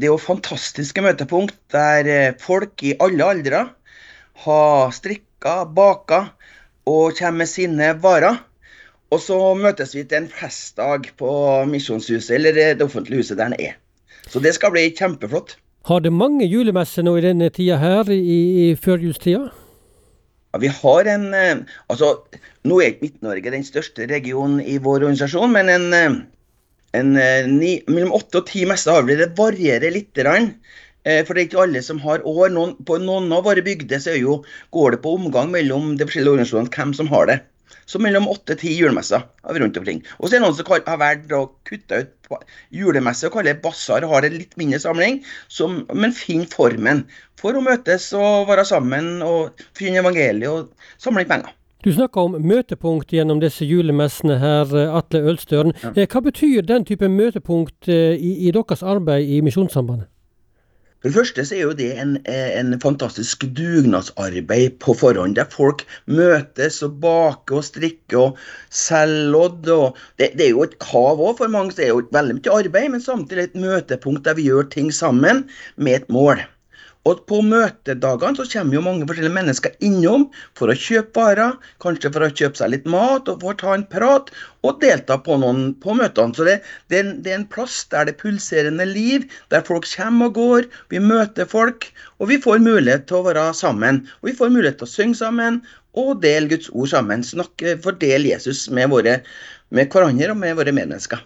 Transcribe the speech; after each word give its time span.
det 0.00 0.08
er 0.08 0.14
jo 0.14 0.20
fantastiske 0.20 1.02
møtepunkt 1.04 1.58
der 1.74 2.08
eh, 2.08 2.36
folk 2.40 2.80
i 2.88 2.94
alle 3.04 3.26
aldre 3.34 3.64
har 4.46 4.94
strikka, 4.96 5.66
baka 5.68 6.30
og 6.88 7.18
kommer 7.18 7.42
med 7.42 7.50
sine 7.50 7.90
varer. 8.00 8.40
Og 9.12 9.20
så 9.20 9.36
møtes 9.58 9.92
vi 9.92 10.06
til 10.08 10.22
en 10.22 10.30
festdag 10.32 11.10
på 11.20 11.30
Misjonshuset, 11.68 12.30
eller 12.38 12.56
det 12.56 12.84
offentlige 12.84 13.20
huset 13.20 13.36
der 13.36 13.50
den 13.50 13.60
er. 13.60 13.76
Så 14.30 14.40
det 14.40 14.54
skal 14.56 14.72
bli 14.72 14.86
kjempeflott. 14.94 15.58
Har 15.90 16.00
det 16.00 16.12
mange 16.14 16.46
julemesser 16.46 17.04
nå 17.04 17.16
i 17.18 17.24
denne 17.24 17.50
tida 17.52 17.76
her, 17.80 18.08
i, 18.08 18.40
i 18.70 18.76
førjulstida? 18.80 19.50
Ja, 20.50 20.60
vi 20.62 20.70
har 20.80 21.08
en 21.12 21.32
eh, 21.34 21.62
Altså, 21.92 22.14
nå 22.64 22.80
er 22.80 22.94
ikke 22.94 23.08
Midt-Norge 23.08 23.52
den 23.52 23.66
største 23.66 24.08
regionen 24.08 24.62
i 24.64 24.78
vår 24.80 25.04
organisasjon, 25.04 25.52
men 25.52 25.68
en, 25.72 25.88
eh, 25.92 26.20
en 26.96 27.16
eh, 27.16 27.48
ni, 27.48 27.72
mellom 27.88 28.14
åtte 28.16 28.42
og 28.42 28.48
ti 28.50 28.64
vi. 28.66 29.18
Det 29.20 29.32
varierer 29.38 29.94
litt. 29.94 30.10
For 31.00 31.32
det 31.32 31.40
er 31.40 31.46
ikke 31.46 31.62
alle 31.62 31.80
som 31.82 32.00
har 32.04 32.20
år. 32.28 32.50
Noen, 32.52 32.74
på 32.84 32.98
noen 33.00 33.32
av 33.32 33.46
våre 33.46 33.62
bygder 33.64 34.02
så 34.02 34.16
jo, 34.18 34.42
går 34.70 34.92
det 34.92 35.02
på 35.04 35.14
omgang 35.16 35.48
mellom 35.50 35.94
de 35.96 36.04
forskjellige 36.04 36.34
organisasjonene 36.36 36.74
hvem 36.76 36.92
som 36.98 37.08
har 37.08 37.30
det. 37.30 37.38
Så 37.88 37.98
mellom 37.98 38.28
åtte 38.30 38.54
og 38.54 38.60
ti 38.60 38.74
julemesser 38.76 39.24
rundt 39.56 39.78
omkring. 39.80 40.02
Og 40.18 40.28
så 40.28 40.36
er 40.36 40.38
det 40.38 40.44
noen 40.44 40.58
som 40.58 40.68
har 40.70 41.00
valgt 41.00 41.32
å 41.34 41.46
kutte 41.66 42.02
ut 42.04 42.20
julemesse 42.74 43.26
og 43.26 43.34
kalle 43.34 43.54
det 43.54 43.62
basar, 43.64 44.06
har 44.06 44.26
en 44.26 44.36
litt 44.36 44.52
mindre 44.60 44.78
samling, 44.82 45.18
som, 45.50 45.80
men 45.90 46.14
finner 46.14 46.50
formen 46.52 47.06
for 47.40 47.56
å 47.56 47.64
møtes 47.64 48.10
og 48.14 48.46
være 48.50 48.66
sammen 48.68 49.24
og 49.26 49.64
finne 49.78 50.04
evangeliet 50.04 50.52
og 50.52 50.92
samle 51.02 51.24
inn 51.24 51.32
penger. 51.32 51.56
Du 51.84 51.88
snakker 51.92 52.26
om 52.28 52.34
møtepunkt 52.44 53.12
gjennom 53.14 53.38
disse 53.40 53.64
julemessene 53.64 54.36
her, 54.42 54.72
Atle 54.98 55.22
Ølstøren. 55.32 55.72
Ja. 55.80 55.94
Eh, 55.96 56.08
hva 56.12 56.20
betyr 56.26 56.66
den 56.68 56.84
type 56.84 57.08
møtepunkt 57.08 57.88
eh, 57.88 58.12
i, 58.20 58.34
i 58.48 58.52
deres 58.52 58.82
arbeid 58.84 59.24
i 59.24 59.40
Misjonssambandet? 59.44 60.10
For 61.00 61.08
det 61.08 61.16
første 61.16 61.44
så 61.48 61.56
er 61.56 61.62
jo 61.62 61.76
det 61.78 61.88
en, 62.02 62.10
en 62.28 62.74
fantastisk 62.82 63.46
dugnadsarbeid 63.56 64.76
på 64.84 64.92
forhånd, 65.00 65.38
der 65.38 65.48
folk 65.48 65.86
møtes 66.04 66.82
og 66.84 66.98
baker 67.00 67.62
og 67.62 67.64
strikker 67.64 68.20
og 68.26 68.42
selger 68.68 69.32
lodd. 69.32 69.70
Og 69.72 69.96
det, 70.20 70.34
det, 70.36 70.50
er 70.50 70.52
jo 70.52 70.66
et 70.68 70.76
kav 70.84 71.16
òg, 71.16 71.38
for 71.40 71.48
mange 71.48 71.72
så 71.72 71.86
er 71.86 71.88
det 71.88 71.94
jo 71.94 72.06
veldig 72.18 72.36
mye 72.42 72.56
arbeid, 72.58 72.92
men 72.92 73.04
samtidig 73.08 73.48
et 73.48 73.60
møtepunkt 73.64 74.28
der 74.28 74.36
vi 74.36 74.50
gjør 74.50 74.68
ting 74.76 74.92
sammen 74.92 75.46
med 75.80 76.02
et 76.02 76.12
mål. 76.12 76.44
Og 77.08 77.22
på 77.30 77.38
møtedagene 77.40 78.36
så 78.36 78.44
kommer 78.52 78.76
jo 78.76 78.82
mange 78.84 79.06
forskjellige 79.08 79.32
mennesker 79.32 79.76
innom 79.86 80.26
for 80.58 80.68
å 80.68 80.76
kjøpe 80.76 81.16
varer, 81.16 81.54
kanskje 81.80 82.10
for 82.12 82.26
å 82.26 82.28
kjøpe 82.28 82.60
seg 82.60 82.74
litt 82.74 82.90
mat 82.92 83.30
og 83.32 83.40
for 83.40 83.54
å 83.54 83.60
ta 83.62 83.72
en 83.72 83.86
prat, 83.94 84.28
og 84.68 84.82
delta 84.82 85.16
på 85.24 85.38
noen 85.40 85.70
på 85.80 85.96
møtene. 85.96 86.36
Så 86.36 86.44
det, 86.44 86.58
det, 86.92 86.98
er 86.98 87.06
en, 87.06 87.14
det, 87.24 87.32
er 87.32 87.38
en, 87.38 87.48
plass 87.54 87.78
der 87.94 88.04
det 88.04 88.18
er 88.18 88.20
pulserende 88.20 88.84
liv, 88.90 89.24
der 89.54 89.64
folk 89.64 89.88
kommer 89.88 90.28
og 90.28 90.36
går, 90.36 90.68
vi 90.92 91.00
møter 91.00 91.48
folk, 91.48 91.88
og 92.20 92.28
vi 92.34 92.40
får 92.44 92.60
mulighet 92.68 93.08
til 93.08 93.22
å 93.22 93.26
være 93.30 93.48
sammen. 93.56 94.04
Og 94.20 94.32
vi 94.32 94.36
får 94.42 94.52
mulighet 94.52 94.82
til 94.82 94.90
å 94.90 94.94
synge 94.98 95.22
sammen 95.22 95.62
og 95.96 96.20
dele 96.22 96.52
Guds 96.52 96.68
ord 96.74 96.92
sammen. 96.92 97.24
Snakke, 97.24 97.78
fordele 97.80 98.34
Jesus 98.34 98.66
med, 98.68 98.92
våre, 98.92 99.22
med 99.72 99.88
hverandre 99.88 100.34
og 100.36 100.42
med 100.44 100.60
våre 100.60 100.76
medmennesker. 100.76 101.24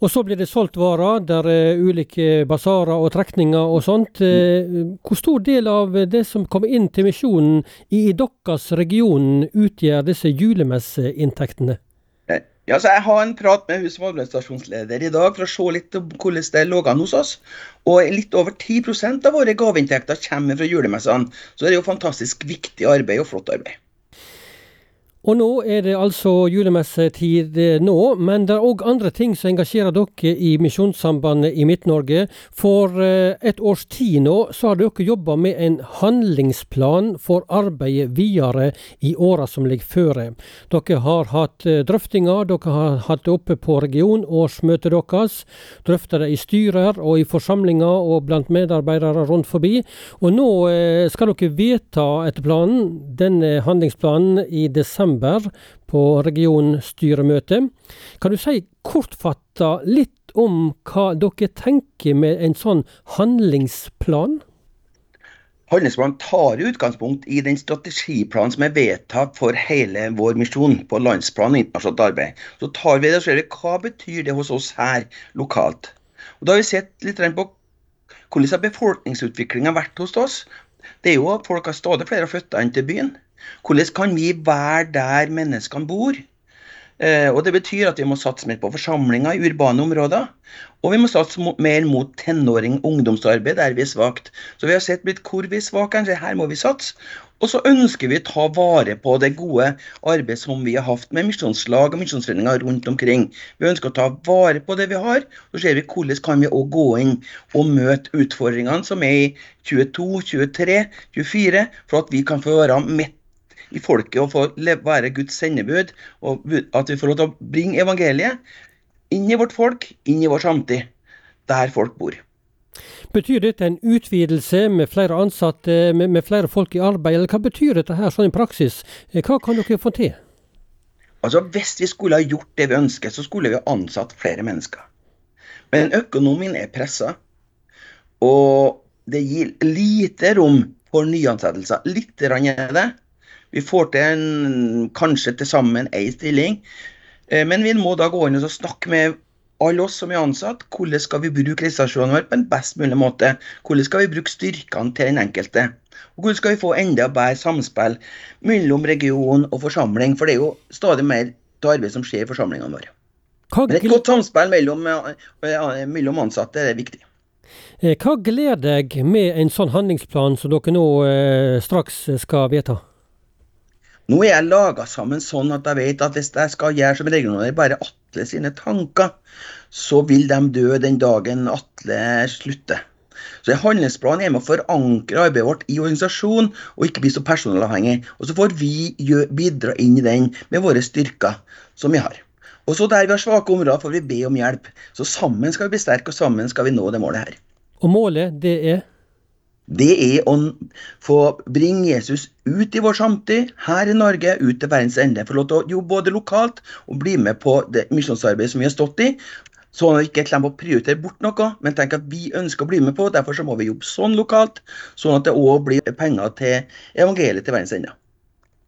Og 0.00 0.10
så 0.10 0.24
blir 0.26 0.38
det 0.38 0.48
solgt 0.50 0.78
varer, 0.80 1.22
der 1.26 1.46
er 1.50 1.80
ulike 1.80 2.44
basarer 2.48 2.94
og 2.96 3.12
trekninger 3.14 3.74
og 3.76 3.82
sånt. 3.86 4.20
Eh, 4.24 4.96
hvor 5.04 5.18
stor 5.18 5.44
del 5.44 5.70
av 5.70 5.94
det 6.10 6.24
som 6.28 6.46
kommer 6.50 6.70
inn 6.70 6.88
til 6.88 7.08
misjonen 7.08 7.62
i 7.94 8.06
deres 8.16 8.70
region 8.78 9.46
utgjør 9.52 10.06
disse 10.08 10.32
julemesseinntektene? 10.32 11.78
Eh, 12.28 12.42
ja, 12.66 12.78
Jeg 12.78 13.02
har 13.06 13.22
en 13.22 13.36
prat 13.36 13.68
med 13.68 13.84
hun 13.84 13.90
som 13.90 14.08
administrasjonsleder 14.10 15.02
i 15.04 15.12
dag 15.14 15.36
for 15.36 15.44
å 15.44 15.52
se 15.54 15.70
litt 15.78 15.94
om 16.00 16.10
hvordan 16.10 16.50
det 16.52 16.66
lå 16.68 16.82
an 16.88 17.00
hos 17.04 17.14
oss. 17.14 17.38
Og 17.86 18.02
litt 18.10 18.34
over 18.34 18.56
10 18.56 19.26
av 19.26 19.32
våre 19.36 19.54
gaveinntekter 19.54 20.18
kommer 20.28 20.56
fra 20.56 20.68
julemessene. 20.68 21.30
Så 21.54 21.66
det 21.66 21.74
er 21.74 21.78
jo 21.78 21.86
fantastisk 21.86 22.44
viktig 22.48 22.88
arbeid 22.88 23.20
og 23.20 23.30
flott 23.30 23.52
arbeid. 23.52 23.83
Og 25.24 25.38
nå 25.38 25.46
er 25.64 25.80
det 25.86 25.94
altså 25.96 26.50
julemessetid 26.52 27.56
eh, 27.56 27.78
nå, 27.80 27.96
men 28.20 28.44
det 28.44 28.58
er 28.58 28.64
òg 28.68 28.82
andre 28.84 29.08
ting 29.14 29.32
som 29.32 29.54
engasjerer 29.54 29.94
dere 29.96 30.32
i 30.36 30.50
Misjonssambandet 30.60 31.56
i 31.56 31.64
Midt-Norge. 31.64 32.26
For 32.52 32.92
eh, 33.00 33.32
et 33.40 33.62
års 33.64 33.86
tid 33.88 34.20
nå 34.26 34.34
så 34.52 34.72
har 34.72 34.82
dere 34.82 35.06
jobba 35.06 35.38
med 35.40 35.56
en 35.56 35.78
handlingsplan 36.02 37.14
for 37.16 37.46
arbeidet 37.48 38.12
videre 38.18 38.72
i 39.00 39.14
åra 39.16 39.46
som 39.48 39.64
ligger 39.64 39.88
føre. 39.94 40.26
Dere 40.74 41.00
har 41.06 41.32
hatt 41.32 41.64
eh, 41.64 41.80
drøftinger, 41.88 42.44
dere 42.52 42.76
har 42.76 43.00
hatt 43.08 43.24
det 43.24 43.32
oppe 43.32 43.56
på 43.56 43.78
regionårsmøtet 43.86 44.92
deres. 44.92 45.40
Drøfta 45.88 46.20
det 46.20 46.34
i 46.34 46.38
styrer 46.40 47.00
og 47.00 47.22
i 47.22 47.24
forsamlinger 47.24 48.12
og 48.12 48.28
blant 48.28 48.52
medarbeidere 48.52 49.24
rundt 49.32 49.48
forbi. 49.48 49.78
Og 50.20 50.36
nå 50.36 50.50
skal 51.12 51.32
dere 51.32 51.52
vedta 51.56 52.06
etter 52.28 52.44
planen 52.44 53.16
denne 53.16 53.56
handlingsplanen 53.64 54.44
i 54.52 54.68
desember 54.68 55.13
desember 55.14 55.50
på 55.86 56.22
regionstyremøtet. 56.22 57.70
Kan 58.20 58.30
du 58.30 58.36
si 58.36 58.64
kortfatta 58.82 59.82
litt 59.84 60.32
om 60.34 60.74
hva 60.84 61.14
dere 61.14 61.48
tenker 61.48 62.14
med 62.14 62.42
en 62.42 62.54
sånn 62.54 62.84
handlingsplan? 63.16 64.42
Handlingsplanen 65.72 66.18
tar 66.20 66.60
utgangspunkt 66.60 67.24
i 67.26 67.40
den 67.40 67.56
strategiplanen 67.56 68.52
som 68.52 68.62
er 68.62 68.74
vedtatt 68.74 69.36
for 69.38 69.54
hele 69.56 70.10
vår 70.14 70.34
misjon 70.36 70.86
på 70.86 71.00
landsplan 71.00 71.54
og 71.54 71.58
internasjonalt 71.64 72.00
arbeid. 72.00 72.40
Så 72.60 72.68
tar 72.76 73.00
vi 73.00 73.08
det 73.08 73.18
og 73.18 73.24
ser 73.24 73.42
hva 73.48 73.78
betyr 73.82 74.24
det 74.24 74.34
hos 74.36 74.50
oss 74.50 74.74
her 74.76 75.06
lokalt. 75.34 75.94
Og 76.40 76.46
Da 76.46 76.52
har 76.52 76.62
vi 76.62 76.68
sett 76.68 76.92
litt 77.02 77.18
på 77.18 77.50
hvordan 78.34 78.50
har 79.66 79.74
vært 79.74 79.98
hos 79.98 80.16
oss. 80.18 80.44
Det 81.04 81.12
er 81.14 81.18
jo 81.20 81.30
at 81.34 81.46
folk 81.46 81.66
har 81.70 81.76
stadig 81.76 82.08
flere 82.08 82.28
flytta 82.30 82.62
inn 82.62 82.72
til 82.74 82.86
byen. 82.88 83.16
Hvordan 83.66 83.92
kan 83.96 84.14
vi 84.16 84.30
være 84.46 84.92
der 84.94 85.32
menneskene 85.32 85.88
bor? 85.88 86.16
Eh, 87.02 87.30
og 87.34 87.44
Det 87.44 87.52
betyr 87.52 87.88
at 87.90 87.98
vi 87.98 88.06
må 88.06 88.16
satse 88.16 88.46
mer 88.46 88.60
på 88.62 88.70
forsamlinger 88.70 89.34
i 89.34 89.50
urbane 89.50 89.82
områder. 89.82 90.28
Og 90.82 90.92
vi 90.92 91.00
må 91.02 91.08
satse 91.10 91.40
mer 91.58 91.86
mot 91.88 92.12
tenåring- 92.20 92.80
ungdomsarbeid 92.84 93.56
der 93.56 93.74
vi 93.74 93.82
er 93.82 93.90
svakt. 93.90 94.30
Så 94.58 94.66
vi 94.66 94.72
har 94.72 94.80
sett 94.80 95.04
litt 95.04 95.22
hvor 95.22 95.42
vi 95.42 95.56
er 95.56 95.60
svake, 95.60 96.04
her 96.06 96.34
må 96.34 96.46
vi 96.46 96.56
satse. 96.56 96.94
Og 97.44 97.50
så 97.52 97.60
ønsker 97.68 98.08
vi 98.08 98.16
å 98.16 98.24
ta 98.24 98.44
vare 98.56 98.94
på 99.04 99.18
det 99.20 99.34
gode 99.36 99.66
arbeidet 100.00 100.40
som 100.40 100.62
vi 100.64 100.78
har 100.78 100.86
hatt 100.86 101.10
med 101.12 101.26
misjonslag 101.28 101.92
og 101.92 102.00
misjonsforeninger 102.00 102.62
rundt 102.64 102.88
omkring. 102.88 103.26
Vi 103.60 103.68
ønsker 103.68 103.90
å 103.90 103.96
ta 103.98 104.06
vare 104.24 104.62
på 104.64 104.78
det 104.80 104.86
vi 104.88 105.00
har. 105.04 105.26
Så 105.52 105.60
ser 105.60 105.76
vi 105.76 105.84
hvordan 105.84 106.22
kan 106.24 106.40
vi 106.40 106.48
også 106.48 106.72
gå 106.72 106.86
inn 107.02 107.12
og 107.52 107.74
møte 107.74 108.16
utfordringene 108.16 108.88
som 108.88 109.04
er 109.04 109.18
i 109.26 109.28
22, 109.68 110.08
23, 110.32 110.78
24, 111.20 111.66
for 111.92 112.00
at 112.00 112.16
vi 112.16 112.24
kan 112.24 112.40
få 112.40 112.56
være 112.62 112.80
midt 112.88 113.20
i 113.76 113.82
folket 113.82 114.22
og 114.22 114.32
få 114.32 114.46
være 114.56 115.12
Guds 115.12 115.36
sendebud. 115.36 115.92
Og 116.24 116.48
at 116.48 116.88
vi 116.88 116.96
får 116.96 117.12
lov 117.12 117.20
til 117.20 117.28
å 117.28 117.50
bringe 117.52 117.84
evangeliet 117.84 118.40
inn 119.12 119.28
i 119.28 119.36
vårt 119.36 119.52
folk, 119.52 119.90
inn 120.08 120.24
i 120.24 120.32
vår 120.32 120.48
samtid, 120.48 120.88
der 121.52 121.76
folk 121.76 122.00
bor. 122.00 122.16
Betyr 123.14 123.40
dette 123.44 123.66
en 123.66 123.78
utvidelse 123.82 124.68
med 124.68 124.90
flere 124.90 125.16
ansatte, 125.20 125.92
med, 125.94 126.10
med, 126.10 126.24
flere 126.26 126.50
folk 126.50 126.74
i 126.74 126.82
arbeid, 126.82 127.18
eller 127.18 127.30
hva 127.30 127.40
betyr 127.44 127.78
dette 127.78 127.98
her 127.98 128.14
sånn 128.14 128.30
i 128.30 128.34
praksis? 128.34 128.82
Eh, 129.12 129.22
hva 129.22 129.38
kan 129.42 129.58
dere 129.58 129.78
få 129.80 129.92
til? 129.94 130.14
Altså, 131.24 131.40
Hvis 131.54 131.76
vi 131.80 131.88
skulle 131.88 132.18
ha 132.20 132.24
gjort 132.24 132.50
det 132.58 132.68
vi 132.70 132.78
ønsker, 132.78 133.10
så 133.14 133.24
skulle 133.24 133.52
vi 133.52 133.60
ha 133.60 133.64
ansatt 133.70 134.12
flere 134.18 134.44
mennesker. 134.46 134.82
Men 135.72 135.94
økonomien 135.96 136.56
er 136.58 136.72
pressa, 136.72 137.14
og 138.22 138.82
det 139.10 139.22
gir 139.26 139.54
lite 139.64 140.34
rom 140.38 140.60
for 140.92 141.06
nyansettelser. 141.08 141.86
Litt 141.90 142.22
er 142.22 142.36
det, 142.74 142.90
vi 143.54 143.62
får 143.62 143.90
til 143.94 144.02
en, 144.02 144.90
kanskje 144.94 145.36
til 145.38 145.46
sammen 145.46 145.88
én 145.94 146.10
stilling. 146.12 146.58
Eh, 147.30 147.46
men 147.46 147.62
vi 147.62 147.74
må 147.78 147.94
da 147.98 148.08
gå 148.10 148.26
inn 148.26 148.40
og 148.40 148.50
snakke 148.50 148.90
med 148.90 149.20
alle 149.62 149.84
oss 149.84 149.96
som 150.00 150.12
er 150.12 150.20
ansatt. 150.22 150.64
Hvordan 150.74 151.00
skal 151.00 151.22
vi 151.24 151.32
bruke 151.34 151.66
ressursene 151.66 152.12
våre 152.12 152.26
på 152.28 152.38
en 152.38 152.46
best 152.50 152.78
mulig 152.80 152.98
måte? 152.98 153.34
Hvordan 153.66 153.88
skal 153.88 154.04
vi 154.04 154.12
bruke 154.16 154.32
styrkene 154.32 154.94
til 154.96 155.12
den 155.12 155.22
enkelte? 155.22 155.68
Og 156.16 156.24
hvordan 156.24 156.40
skal 156.40 156.54
vi 156.54 156.60
få 156.60 156.74
enda 156.78 157.08
bedre 157.08 157.38
samspill 157.38 157.96
mellom 158.40 158.84
region 158.90 159.48
og 159.50 159.62
forsamling? 159.62 160.18
For 160.18 160.26
det 160.26 160.36
er 160.36 160.42
jo 160.42 160.54
stadig 160.74 161.06
mer 161.06 161.32
til 161.62 161.74
arbeid 161.76 161.94
som 161.94 162.04
skjer 162.06 162.26
i 162.26 162.30
forsamlingene 162.30 162.74
våre. 162.74 162.92
Men 163.54 163.76
et 163.78 163.90
godt 163.90 164.10
samspill 164.10 164.50
mellom, 164.50 164.86
eh, 164.86 165.84
mellom 165.86 166.18
ansatte 166.26 166.60
er 166.60 166.74
viktig. 166.74 167.04
Eh, 167.82 167.94
hva 168.00 168.16
gleder 168.16 168.56
deg 168.56 168.96
med 169.04 169.38
en 169.38 169.50
sånn 169.50 169.70
handlingsplan 169.74 170.38
som 170.40 170.50
dere 170.50 170.74
nå 170.74 170.84
eh, 171.06 171.60
straks 171.62 172.08
skal 172.22 172.50
vedta? 172.50 172.80
Nå 174.08 174.20
er 174.24 174.34
jeg 174.34 174.48
laga 174.50 174.84
sammen 174.88 175.20
sånn 175.24 175.52
at 175.54 175.64
jeg 175.64 175.78
vet 175.78 176.02
at 176.04 176.16
hvis 176.16 176.32
jeg 176.34 176.52
skal 176.52 176.74
gjøre 176.76 176.98
som 176.98 177.08
regionråder 177.08 177.54
bare 177.56 177.78
Atle 178.14 178.26
sine 178.30 178.50
tanker, 178.54 179.10
så 179.74 180.04
vil 180.06 180.28
de 180.30 180.38
dø 180.54 180.78
den 180.78 181.00
dagen 181.02 181.48
Atle 181.50 182.28
slutter. 182.30 182.84
Så 183.42 183.52
en 183.52 183.60
handlingsplan 183.60 184.22
er 184.22 184.30
med 184.30 184.42
å 184.42 184.46
forankre 184.46 185.26
arbeidet 185.26 185.46
vårt 185.48 185.64
i 185.66 185.80
organisasjon, 185.80 186.52
og 186.78 186.86
ikke 186.86 187.02
bli 187.02 187.10
så 187.10 187.24
personalavhengig. 187.26 188.04
Og 188.18 188.28
så 188.28 188.36
får 188.38 188.54
vi 188.60 188.94
bidra 189.34 189.74
inn 189.82 189.98
i 189.98 190.04
den 190.04 190.30
med 190.54 190.62
våre 190.64 190.82
styrker 190.84 191.40
som 191.74 191.94
vi 191.94 192.02
har. 192.02 192.16
Og 192.70 192.78
så 192.78 192.86
der 192.88 193.08
vi 193.08 193.12
har 193.12 193.20
svake 193.20 193.52
områder, 193.52 193.82
får 193.82 193.98
vi 193.98 194.06
be 194.14 194.22
om 194.28 194.38
hjelp. 194.38 194.70
Så 194.96 195.04
sammen 195.08 195.52
skal 195.52 195.68
vi 195.68 195.74
bli 195.74 195.82
sterke, 195.82 196.14
og 196.14 196.16
sammen 196.16 196.48
skal 196.48 196.70
vi 196.70 196.76
nå 196.76 196.86
det 196.94 197.02
målet 197.02 197.26
her. 197.26 197.38
Og 197.82 197.90
målet, 197.92 198.38
det 198.40 198.56
er? 198.70 198.84
Det 199.66 199.92
er 199.96 200.26
å 200.28 200.34
få 201.00 201.18
bringe 201.48 201.88
Jesus 201.88 202.26
ut 202.44 202.76
i 202.76 202.82
vår 202.84 202.98
samtid, 202.98 203.54
her 203.64 203.88
i 203.88 203.96
Norge, 203.96 204.36
ut 204.40 204.60
til 204.60 204.68
verdens 204.68 204.98
ende. 205.00 205.24
Få 205.24 205.38
lov 205.38 205.48
til 205.48 205.56
å 205.56 205.68
jobbe 205.76 205.88
både 205.94 206.12
lokalt 206.12 206.60
og 206.84 207.00
bli 207.00 207.16
med 207.16 207.40
på 207.40 207.62
det 207.72 207.86
misjonsarbeidet 207.90 208.52
som 208.52 208.60
vi 208.60 208.68
har 208.68 208.74
stått 208.74 209.00
i. 209.00 209.08
Sånn 209.74 209.96
at 209.96 210.04
vi 210.04 210.10
ikke 210.12 210.26
klemmer 210.28 210.52
å 210.52 210.58
prioritere 210.60 211.00
bort 211.00 211.24
noe, 211.24 211.48
men 211.64 211.74
tenk 211.74 211.96
at 211.96 212.04
vi 212.12 212.28
ønsker 212.36 212.66
å 212.66 212.70
bli 212.70 212.82
med 212.84 212.94
på. 212.98 213.08
Derfor 213.10 213.34
så 213.34 213.46
må 213.46 213.56
vi 213.58 213.70
jobbe 213.70 213.88
sånn 213.88 214.14
lokalt, 214.20 214.60
sånn 215.00 215.16
at 215.16 215.26
det 215.26 215.34
òg 215.34 215.64
blir 215.66 215.96
penger 215.98 216.36
til 216.38 216.60
evangeliet 216.94 217.48
til 217.48 217.56
verdens 217.56 217.74
ende. 217.74 217.96